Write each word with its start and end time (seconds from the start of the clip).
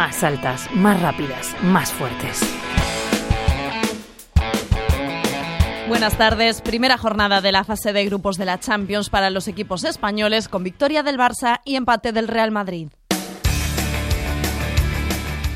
más 0.00 0.24
altas, 0.24 0.66
más 0.74 0.98
rápidas, 1.02 1.54
más 1.62 1.92
fuertes. 1.92 2.40
Buenas 5.88 6.16
tardes. 6.16 6.62
Primera 6.62 6.96
jornada 6.96 7.42
de 7.42 7.52
la 7.52 7.64
fase 7.64 7.92
de 7.92 8.06
grupos 8.06 8.38
de 8.38 8.46
la 8.46 8.58
Champions 8.58 9.10
para 9.10 9.28
los 9.28 9.46
equipos 9.46 9.84
españoles 9.84 10.48
con 10.48 10.64
victoria 10.64 11.02
del 11.02 11.18
Barça 11.18 11.60
y 11.66 11.76
empate 11.76 12.12
del 12.12 12.28
Real 12.28 12.50
Madrid. 12.50 12.88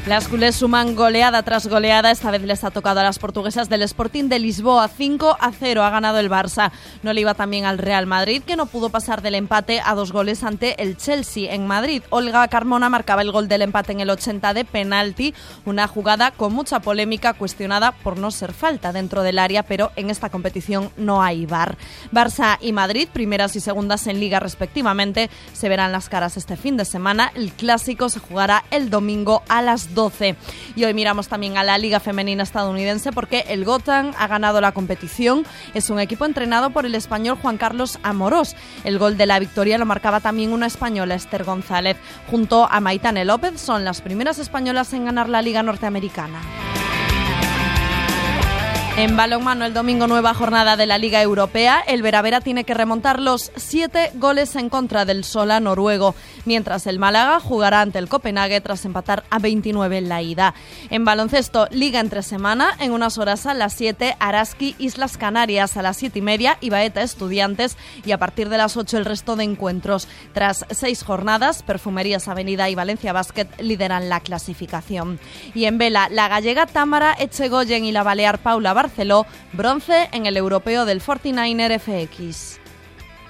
Las 0.07 0.29
culés 0.29 0.57
suman 0.57 0.97
goleada 0.97 1.43
tras 1.45 1.67
goleada. 1.67 2.11
Esta 2.11 2.31
vez 2.31 2.43
les 2.43 2.63
ha 2.63 2.71
tocado 2.71 3.01
a 3.01 3.03
las 3.03 3.19
portuguesas 3.19 3.71
del 3.71 3.81
Sporting 3.81 4.25
de 4.25 4.39
Lisboa. 4.39 4.87
5 4.87 5.39
a 5.41 5.51
0 5.51 5.83
ha 5.83 5.89
ganado 5.89 6.19
el 6.19 6.29
Barça. 6.29 6.73
No 7.03 7.15
le 7.15 7.23
iba 7.23 7.33
también 7.33 7.65
al 7.65 7.79
Real 7.79 8.05
Madrid, 8.05 8.43
que 8.43 8.55
no 8.55 8.67
pudo 8.67 8.91
pasar 8.91 9.23
del 9.23 9.35
empate 9.35 9.81
a 9.83 9.95
dos 9.95 10.13
goles 10.13 10.45
ante 10.45 10.83
el 10.83 10.99
Chelsea 10.99 11.55
en 11.55 11.67
Madrid. 11.67 12.03
Olga 12.11 12.47
Carmona 12.49 12.91
marcaba 12.91 13.23
el 13.23 13.33
gol 13.33 13.49
del 13.49 13.63
empate 13.63 13.93
en 13.93 14.01
el 14.01 14.11
80 14.11 14.53
de 14.53 14.67
penalti. 14.67 15.33
Una 15.65 15.89
jugada 15.89 16.33
con 16.33 16.53
mucha 16.53 16.81
polémica, 16.81 17.33
cuestionada 17.33 17.93
por 17.93 18.19
no 18.19 18.31
ser 18.31 18.53
falta 18.53 18.93
dentro 18.93 19.23
del 19.23 19.39
área, 19.39 19.63
pero 19.63 19.91
en 19.97 20.11
esta 20.11 20.29
competición 20.29 20.91
no 20.99 21.23
hay 21.23 21.47
VAR. 21.47 21.79
Barça 22.13 22.59
y 22.61 22.73
Madrid, 22.73 23.09
primeras 23.11 23.57
y 23.57 23.61
segundas 23.61 24.07
en 24.07 24.21
liga 24.21 24.39
respectivamente, 24.39 25.31
se 25.55 25.71
verán 25.71 25.93
las 25.93 26.11
caras 26.11 26.37
este 26.37 26.59
fin 26.59 26.77
de 26.77 26.85
semana. 26.85 27.33
El 27.35 27.53
clásico 27.53 28.11
se 28.11 28.21
jugará 28.21 28.65
el 28.71 28.91
domingo 28.91 29.43
a 29.49 29.63
las 29.63 29.94
12. 29.95 30.37
Y 30.77 30.85
hoy 30.85 30.95
miramos 30.95 31.29
también 31.29 31.57
a 31.57 31.65
la 31.65 31.79
Liga 31.79 32.01
Femenina 32.01 32.43
Estadounidense 32.43 33.13
porque 33.13 33.45
el 33.49 33.65
Gotham 33.65 34.13
ha 34.19 34.27
ganado 34.27 34.61
la 34.61 34.73
competición. 34.73 35.47
Es 35.73 35.91
un 35.91 36.01
equipo 36.01 36.25
entrenado 36.27 36.71
por 36.71 36.87
el 36.87 36.95
español 36.95 37.39
Juan 37.41 37.57
Carlos 37.57 37.99
Amorós. 38.03 38.57
El 38.85 38.99
gol 38.99 39.17
de 39.17 39.27
la 39.27 39.39
victoria 39.39 39.79
lo 39.79 39.87
marcaba 39.87 40.21
también 40.21 40.53
una 40.53 40.67
española, 40.67 41.15
Esther 41.15 41.45
González. 41.45 41.97
Junto 42.31 42.69
a 42.71 42.81
Maitane 42.81 43.25
López 43.25 43.61
son 43.61 43.85
las 43.85 44.01
primeras 44.01 44.39
españolas 44.39 44.93
en 44.93 45.07
ganar 45.07 45.29
la 45.29 45.43
Liga 45.43 45.63
Norteamericana. 45.63 46.41
En 48.97 49.17
balonmano, 49.17 49.65
el 49.65 49.75
domingo 49.75 50.07
nueva 50.07 50.35
jornada 50.35 50.77
de 50.77 50.87
la 50.87 50.99
Liga 50.99 51.21
Europea, 51.21 51.83
el 51.85 52.01
Veravera 52.01 52.41
tiene 52.41 52.63
que 52.63 52.75
remontar 52.75 53.19
los 53.19 53.51
siete 53.57 54.13
goles 54.15 54.55
en 54.55 54.69
contra 54.69 55.05
del 55.05 55.25
Sola 55.25 55.59
noruego, 55.59 56.15
mientras 56.45 56.87
el 56.87 57.01
Málaga 57.01 57.41
jugará 57.41 57.81
ante 57.81 57.99
el 57.99 58.09
Copenhague 58.09 58.61
tras 58.61 58.85
empatar 58.85 59.25
a 59.31 59.41
29 59.41 59.99
en 59.99 60.09
la 60.09 60.23
ida. 60.23 60.55
En 60.91 61.05
baloncesto, 61.05 61.67
Liga 61.73 61.99
entre 61.99 62.23
semana, 62.23 62.69
en 62.79 62.93
unas 62.93 63.19
horas 63.19 63.47
a 63.47 63.55
las 63.55 63.73
7, 63.73 64.15
Araski 64.21 64.77
Islas 64.79 65.17
Canarias, 65.17 65.77
a 65.77 65.83
las 65.83 65.97
7 65.97 66.21
y 66.21 66.23
media, 66.23 66.57
Ibaeta 66.61 67.03
Estudiantes 67.03 67.77
y 68.07 68.13
a 68.13 68.19
partir 68.19 68.49
de 68.49 68.59
las 68.59 68.77
8 68.77 68.97
el 68.99 69.07
resto 69.07 69.35
de 69.35 69.43
encuentros. 69.43 70.07
Tras 70.33 70.67
seis 70.71 71.03
jornadas, 71.03 71.65
Perfumerías 71.65 72.29
Avenida 72.29 72.71
y 72.71 72.77
Valencia 72.77 73.13
Basket 73.13 73.49
lideran 73.59 74.09
la 74.09 74.21
clasificación. 74.21 75.19
Y 75.53 75.65
en 75.65 75.79
vela, 75.79 76.09
la 76.13 76.29
gallega 76.29 76.67
Támara 76.67 77.17
Echegoyen 77.19 77.85
y 77.85 77.91
la 77.91 78.05
balear 78.05 78.39
Paula 78.39 78.84
Barceló, 78.85 79.27
bronce 79.55 80.11
en 80.13 80.27
el 80.27 80.37
europeo 80.37 80.85
del 80.85 81.01
49er 81.01 81.79
FX. 81.81 82.64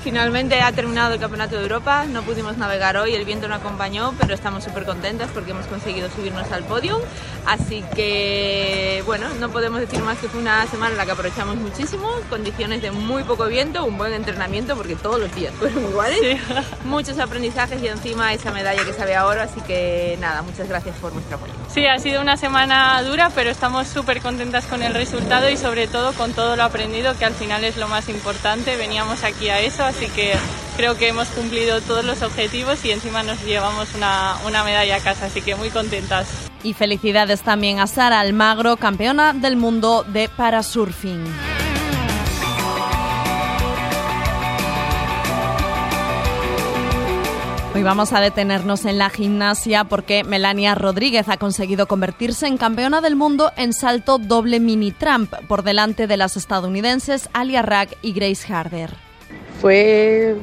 Finalmente 0.04 0.60
ha 0.60 0.70
terminado 0.70 1.14
el 1.14 1.18
Campeonato 1.18 1.56
de 1.56 1.62
Europa, 1.62 2.04
no 2.04 2.20
pudimos 2.20 2.58
navegar 2.58 2.98
hoy, 2.98 3.14
el 3.14 3.24
viento 3.24 3.48
no 3.48 3.54
acompañó, 3.54 4.12
pero 4.20 4.34
estamos 4.34 4.62
súper 4.62 4.84
contentas 4.84 5.30
porque 5.32 5.52
hemos 5.52 5.66
conseguido 5.66 6.10
subirnos 6.10 6.52
al 6.52 6.62
podium. 6.64 7.00
Así 7.46 7.82
que, 7.94 9.02
bueno, 9.06 9.26
no 9.40 9.48
podemos 9.48 9.80
decir 9.80 10.00
más 10.00 10.18
que 10.18 10.28
fue 10.28 10.40
una 10.40 10.66
semana 10.66 10.92
en 10.92 10.98
la 10.98 11.06
que 11.06 11.12
aprovechamos 11.12 11.56
muchísimo, 11.56 12.06
condiciones 12.28 12.82
de 12.82 12.90
muy 12.90 13.22
poco 13.24 13.46
viento, 13.46 13.86
un 13.86 13.96
buen 13.96 14.12
entrenamiento 14.12 14.76
porque 14.76 14.94
todos 14.94 15.18
los 15.18 15.34
días 15.34 15.54
fueron 15.58 15.82
iguales, 15.82 16.38
muchos 16.84 17.18
aprendizajes 17.18 17.82
y 17.82 17.88
encima 17.88 18.34
esa 18.34 18.52
medalla 18.52 18.84
que 18.84 18.92
se 18.92 19.06
ve 19.06 19.14
ahora, 19.14 19.44
así 19.44 19.62
que 19.62 20.18
nada, 20.20 20.42
muchas 20.42 20.68
gracias 20.68 20.96
por 20.96 21.14
vuestro 21.14 21.36
apoyo. 21.36 21.54
Sí, 21.72 21.86
ha 21.86 21.98
sido 21.98 22.20
una 22.20 22.36
semana 22.36 23.02
dura, 23.02 23.30
pero 23.34 23.50
estamos 23.50 23.88
súper 23.88 24.20
contentas 24.20 24.66
con 24.66 24.82
el 24.82 24.92
resultado 24.92 25.48
y 25.48 25.56
sobre 25.56 25.86
todo 25.86 26.12
con 26.12 26.34
todo 26.34 26.56
lo 26.56 26.62
aprendido, 26.62 27.16
que 27.18 27.24
al 27.24 27.34
final 27.34 27.64
es 27.64 27.78
lo 27.78 27.88
más 27.88 28.08
importante. 28.10 28.76
Veníamos 28.76 29.24
aquí 29.24 29.48
a 29.48 29.60
eso, 29.60 29.82
así 29.96 30.08
que 30.08 30.34
creo 30.76 30.96
que 30.96 31.08
hemos 31.08 31.28
cumplido 31.28 31.80
todos 31.80 32.04
los 32.04 32.22
objetivos 32.22 32.84
y 32.84 32.90
encima 32.90 33.22
nos 33.22 33.42
llevamos 33.44 33.94
una, 33.94 34.36
una 34.46 34.64
medalla 34.64 34.96
a 34.96 35.00
casa, 35.00 35.26
así 35.26 35.40
que 35.40 35.54
muy 35.54 35.70
contentas. 35.70 36.26
Y 36.62 36.72
felicidades 36.72 37.42
también 37.42 37.78
a 37.78 37.86
Sara 37.86 38.20
Almagro, 38.20 38.76
campeona 38.76 39.32
del 39.32 39.56
mundo 39.56 40.04
de 40.08 40.28
parasurfing. 40.28 41.24
Hoy 47.74 47.82
vamos 47.82 48.12
a 48.12 48.20
detenernos 48.20 48.84
en 48.84 48.98
la 48.98 49.10
gimnasia 49.10 49.82
porque 49.84 50.22
Melania 50.22 50.76
Rodríguez 50.76 51.28
ha 51.28 51.38
conseguido 51.38 51.86
convertirse 51.86 52.46
en 52.46 52.56
campeona 52.56 53.00
del 53.00 53.16
mundo 53.16 53.50
en 53.56 53.72
salto 53.72 54.18
doble 54.18 54.60
mini 54.60 54.92
tramp 54.92 55.34
por 55.48 55.64
delante 55.64 56.06
de 56.06 56.16
las 56.16 56.36
estadounidenses 56.36 57.28
Alia 57.32 57.62
Rack 57.62 57.98
y 58.00 58.12
Grace 58.12 58.52
Harder. 58.52 59.13
Fue 59.64 60.36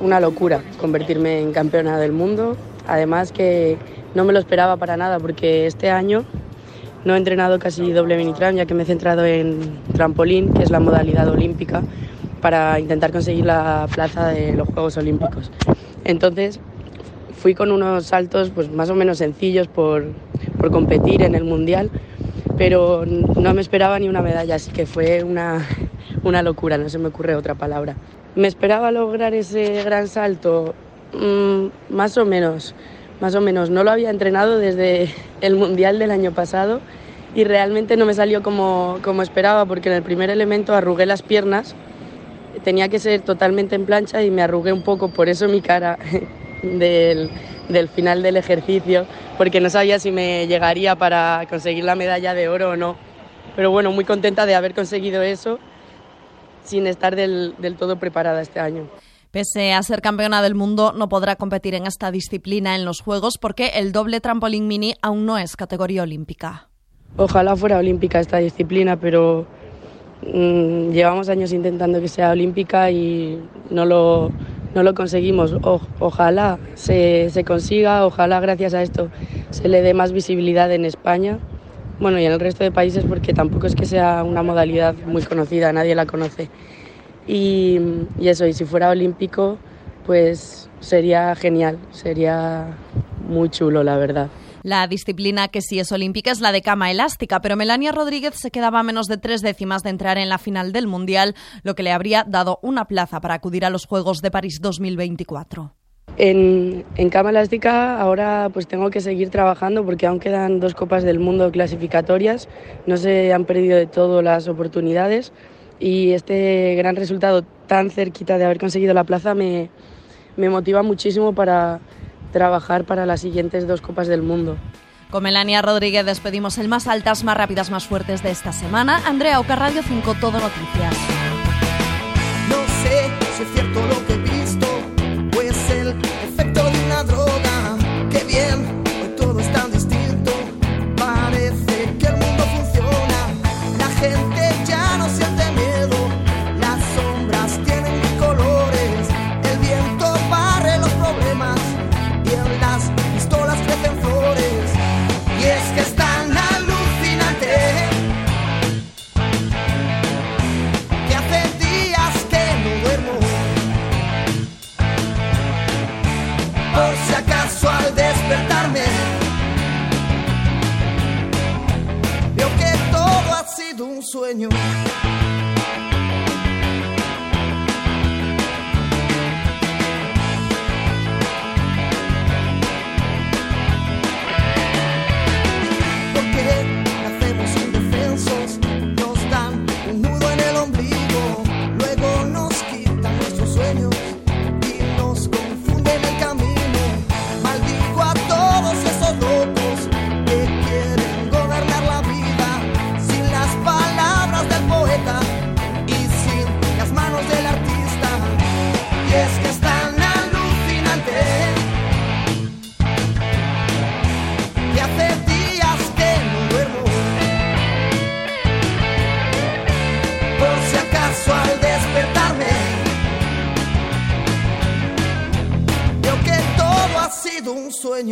una 0.00 0.20
locura 0.20 0.62
convertirme 0.80 1.38
en 1.38 1.52
campeona 1.52 1.98
del 1.98 2.12
mundo, 2.12 2.56
además 2.86 3.30
que 3.30 3.76
no 4.14 4.24
me 4.24 4.32
lo 4.32 4.38
esperaba 4.38 4.78
para 4.78 4.96
nada 4.96 5.18
porque 5.18 5.66
este 5.66 5.90
año 5.90 6.24
no 7.04 7.14
he 7.14 7.18
entrenado 7.18 7.58
casi 7.58 7.92
doble 7.92 8.16
mini 8.16 8.32
tramp 8.32 8.56
ya 8.56 8.64
que 8.64 8.72
me 8.72 8.84
he 8.84 8.86
centrado 8.86 9.26
en 9.26 9.80
trampolín, 9.92 10.54
que 10.54 10.62
es 10.62 10.70
la 10.70 10.80
modalidad 10.80 11.28
olímpica, 11.28 11.82
para 12.40 12.80
intentar 12.80 13.12
conseguir 13.12 13.44
la 13.44 13.86
plaza 13.94 14.28
de 14.28 14.54
los 14.54 14.66
Juegos 14.68 14.96
Olímpicos. 14.96 15.50
Entonces 16.04 16.58
fui 17.36 17.54
con 17.54 17.70
unos 17.70 18.06
saltos 18.06 18.48
pues 18.48 18.70
más 18.70 18.88
o 18.88 18.94
menos 18.94 19.18
sencillos 19.18 19.68
por, 19.68 20.06
por 20.56 20.70
competir 20.70 21.20
en 21.20 21.34
el 21.34 21.44
mundial, 21.44 21.90
pero 22.56 23.04
no 23.04 23.52
me 23.52 23.60
esperaba 23.60 23.98
ni 23.98 24.08
una 24.08 24.22
medalla, 24.22 24.54
así 24.54 24.70
que 24.72 24.86
fue 24.86 25.22
una, 25.22 25.66
una 26.24 26.42
locura, 26.42 26.78
no 26.78 26.88
se 26.88 26.98
me 26.98 27.08
ocurre 27.08 27.36
otra 27.36 27.54
palabra. 27.54 27.96
¿Me 28.34 28.48
esperaba 28.48 28.90
lograr 28.90 29.34
ese 29.34 29.82
gran 29.84 30.08
salto? 30.08 30.74
Mm, 31.12 31.94
más 31.94 32.16
o 32.18 32.24
menos, 32.24 32.74
más 33.20 33.34
o 33.34 33.40
menos. 33.40 33.70
No 33.70 33.84
lo 33.84 33.90
había 33.90 34.10
entrenado 34.10 34.58
desde 34.58 35.08
el 35.40 35.54
mundial 35.54 35.98
del 35.98 36.10
año 36.10 36.32
pasado 36.32 36.80
y 37.34 37.44
realmente 37.44 37.96
no 37.96 38.06
me 38.06 38.14
salió 38.14 38.42
como, 38.42 38.98
como 39.02 39.22
esperaba 39.22 39.66
porque 39.66 39.88
en 39.88 39.96
el 39.96 40.02
primer 40.02 40.30
elemento 40.30 40.74
arrugué 40.74 41.06
las 41.06 41.22
piernas 41.22 41.76
tenía 42.64 42.88
que 42.88 42.98
ser 42.98 43.20
totalmente 43.20 43.76
en 43.76 43.84
plancha 43.84 44.22
y 44.22 44.30
me 44.30 44.42
arrugué 44.42 44.72
un 44.72 44.82
poco, 44.82 45.08
por 45.08 45.28
eso 45.28 45.48
mi 45.48 45.60
cara 45.60 45.98
del, 46.62 47.30
del, 47.68 47.88
final 47.88 48.22
del 48.22 48.36
ejercicio, 48.36 49.06
porque 49.38 49.60
no 49.60 49.70
sabía 49.70 49.98
si 49.98 50.10
me 50.10 50.46
llegaría 50.46 50.96
para 50.96 51.46
conseguir 51.48 51.84
la 51.84 51.94
medalla 51.94 52.34
de 52.34 52.48
oro 52.48 52.70
o 52.70 52.76
no. 52.76 52.96
Pero 53.54 53.70
bueno, 53.70 53.92
muy 53.92 54.04
contenta 54.04 54.46
de 54.46 54.54
haber 54.54 54.74
conseguido 54.74 55.22
eso 55.22 55.60
sin 56.64 56.86
estar 56.86 57.16
del, 57.16 57.54
del 57.58 57.76
todo 57.76 57.98
preparada 57.98 58.42
este 58.42 58.60
año. 58.60 58.88
Pese 59.30 59.72
a 59.72 59.82
ser 59.82 60.00
campeona 60.00 60.42
del 60.42 60.54
mundo, 60.54 60.92
no 60.92 61.08
podrá 61.08 61.36
competir 61.36 61.74
en 61.74 61.86
esta 61.86 62.10
disciplina 62.10 62.76
en 62.76 62.84
los 62.84 63.00
Juegos 63.00 63.38
porque 63.40 63.72
el 63.74 63.92
doble 63.92 64.20
trampolín 64.20 64.68
mini 64.68 64.94
aún 65.02 65.26
no 65.26 65.38
es 65.38 65.56
categoría 65.56 66.02
olímpica. 66.02 66.68
Ojalá 67.16 67.56
fuera 67.56 67.78
olímpica 67.78 68.20
esta 68.20 68.38
disciplina, 68.38 68.96
pero 68.96 69.46
Mm, 70.32 70.92
llevamos 70.92 71.28
años 71.28 71.52
intentando 71.52 72.00
que 72.00 72.08
sea 72.08 72.30
olímpica 72.30 72.90
y 72.90 73.38
no 73.70 73.84
lo, 73.84 74.30
no 74.74 74.82
lo 74.82 74.94
conseguimos. 74.94 75.54
ojalá 75.98 76.58
se, 76.74 77.28
se, 77.30 77.44
consiga, 77.44 78.06
ojalá 78.06 78.40
gracias 78.40 78.74
a 78.74 78.82
esto 78.82 79.10
se 79.50 79.68
le 79.68 79.82
dé 79.82 79.92
más 79.92 80.12
visibilidad 80.12 80.72
en 80.72 80.84
España, 80.84 81.38
bueno, 82.00 82.18
y 82.18 82.24
en 82.24 82.32
el 82.32 82.40
resto 82.40 82.64
de 82.64 82.72
países 82.72 83.04
porque 83.08 83.32
tampoco 83.32 83.66
es 83.66 83.74
que 83.74 83.86
sea 83.86 84.24
una 84.24 84.42
modalidad 84.42 84.94
muy 85.06 85.22
conocida, 85.22 85.72
nadie 85.72 85.94
la 85.94 86.06
conoce. 86.06 86.48
Y, 87.26 87.78
eso, 88.20 88.46
y 88.46 88.52
si 88.52 88.64
fuera 88.64 88.90
olímpico, 88.90 89.58
pues 90.06 90.68
sería 90.80 91.34
genial, 91.34 91.78
sería 91.90 92.66
muy 93.26 93.48
chulo, 93.48 93.82
la 93.82 93.96
verdad. 93.96 94.28
La 94.62 94.86
disciplina 94.86 95.48
que 95.48 95.60
sí 95.60 95.78
es 95.78 95.92
olímpica 95.92 96.30
es 96.30 96.40
la 96.40 96.52
de 96.52 96.62
cama 96.62 96.90
elástica, 96.90 97.40
pero 97.40 97.56
Melania 97.56 97.92
Rodríguez 97.92 98.34
se 98.36 98.50
quedaba 98.50 98.80
a 98.80 98.82
menos 98.82 99.06
de 99.06 99.18
tres 99.18 99.42
décimas 99.42 99.82
de 99.82 99.90
entrar 99.90 100.16
en 100.16 100.30
la 100.30 100.38
final 100.38 100.72
del 100.72 100.86
Mundial, 100.86 101.34
lo 101.62 101.74
que 101.74 101.82
le 101.82 101.92
habría 101.92 102.24
dado 102.26 102.58
una 102.62 102.86
plaza 102.86 103.20
para 103.20 103.34
acudir 103.34 103.64
a 103.64 103.70
los 103.70 103.86
Juegos 103.86 104.22
de 104.22 104.30
París 104.30 104.60
2024. 104.62 105.83
En, 106.16 106.84
en, 106.96 107.10
cama 107.10 107.30
elástica 107.30 108.00
ahora 108.00 108.48
pues 108.52 108.68
tengo 108.68 108.90
que 108.90 109.00
seguir 109.00 109.30
trabajando 109.30 109.84
porque 109.84 110.06
aún 110.06 110.20
quedan 110.20 110.60
dos 110.60 110.74
copas 110.74 111.02
del 111.02 111.18
mundo 111.18 111.50
clasificatorias, 111.50 112.48
no 112.86 112.96
se 112.96 113.32
han 113.32 113.44
perdido 113.44 113.76
de 113.76 113.86
todo 113.86 114.22
las 114.22 114.46
oportunidades 114.46 115.32
y 115.80 116.12
este 116.12 116.76
gran 116.76 116.94
resultado 116.94 117.42
tan 117.66 117.90
cerquita 117.90 118.38
de 118.38 118.44
haber 118.44 118.58
conseguido 118.58 118.94
la 118.94 119.02
plaza 119.02 119.34
me, 119.34 119.70
me 120.36 120.48
motiva 120.50 120.84
muchísimo 120.84 121.34
para, 121.34 121.80
trabajar 122.34 122.84
para 122.84 123.06
las 123.06 123.22
siguientes 123.22 123.66
dos 123.66 123.80
Copas 123.80 124.08
del 124.08 124.20
Mundo. 124.20 124.58
Con 125.10 125.22
Melania 125.22 125.62
Rodríguez 125.62 126.04
despedimos 126.04 126.58
el 126.58 126.68
más 126.68 126.88
altas, 126.88 127.22
más 127.22 127.36
rápidas, 127.36 127.70
más 127.70 127.86
fuertes 127.86 128.22
de 128.22 128.30
esta 128.32 128.52
semana. 128.52 129.00
Andrea 129.06 129.38
Oca, 129.38 129.54
Radio 129.54 129.82
5, 129.86 130.16
Todo 130.20 130.32
Noticias. 130.32 130.94
No 132.50 132.56
sé 132.82 133.08
si 133.36 133.42
es 133.44 133.48
cierto 133.54 133.80
lo 133.86 134.06
que 134.06 134.13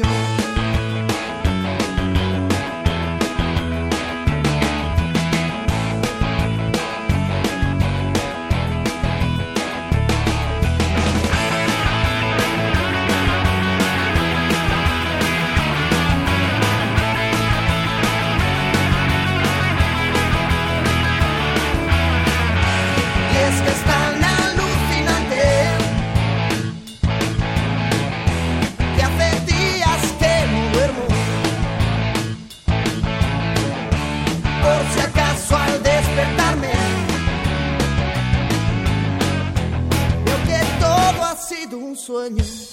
un 0.01 0.32
veo 42.13 42.35
que 42.35 42.72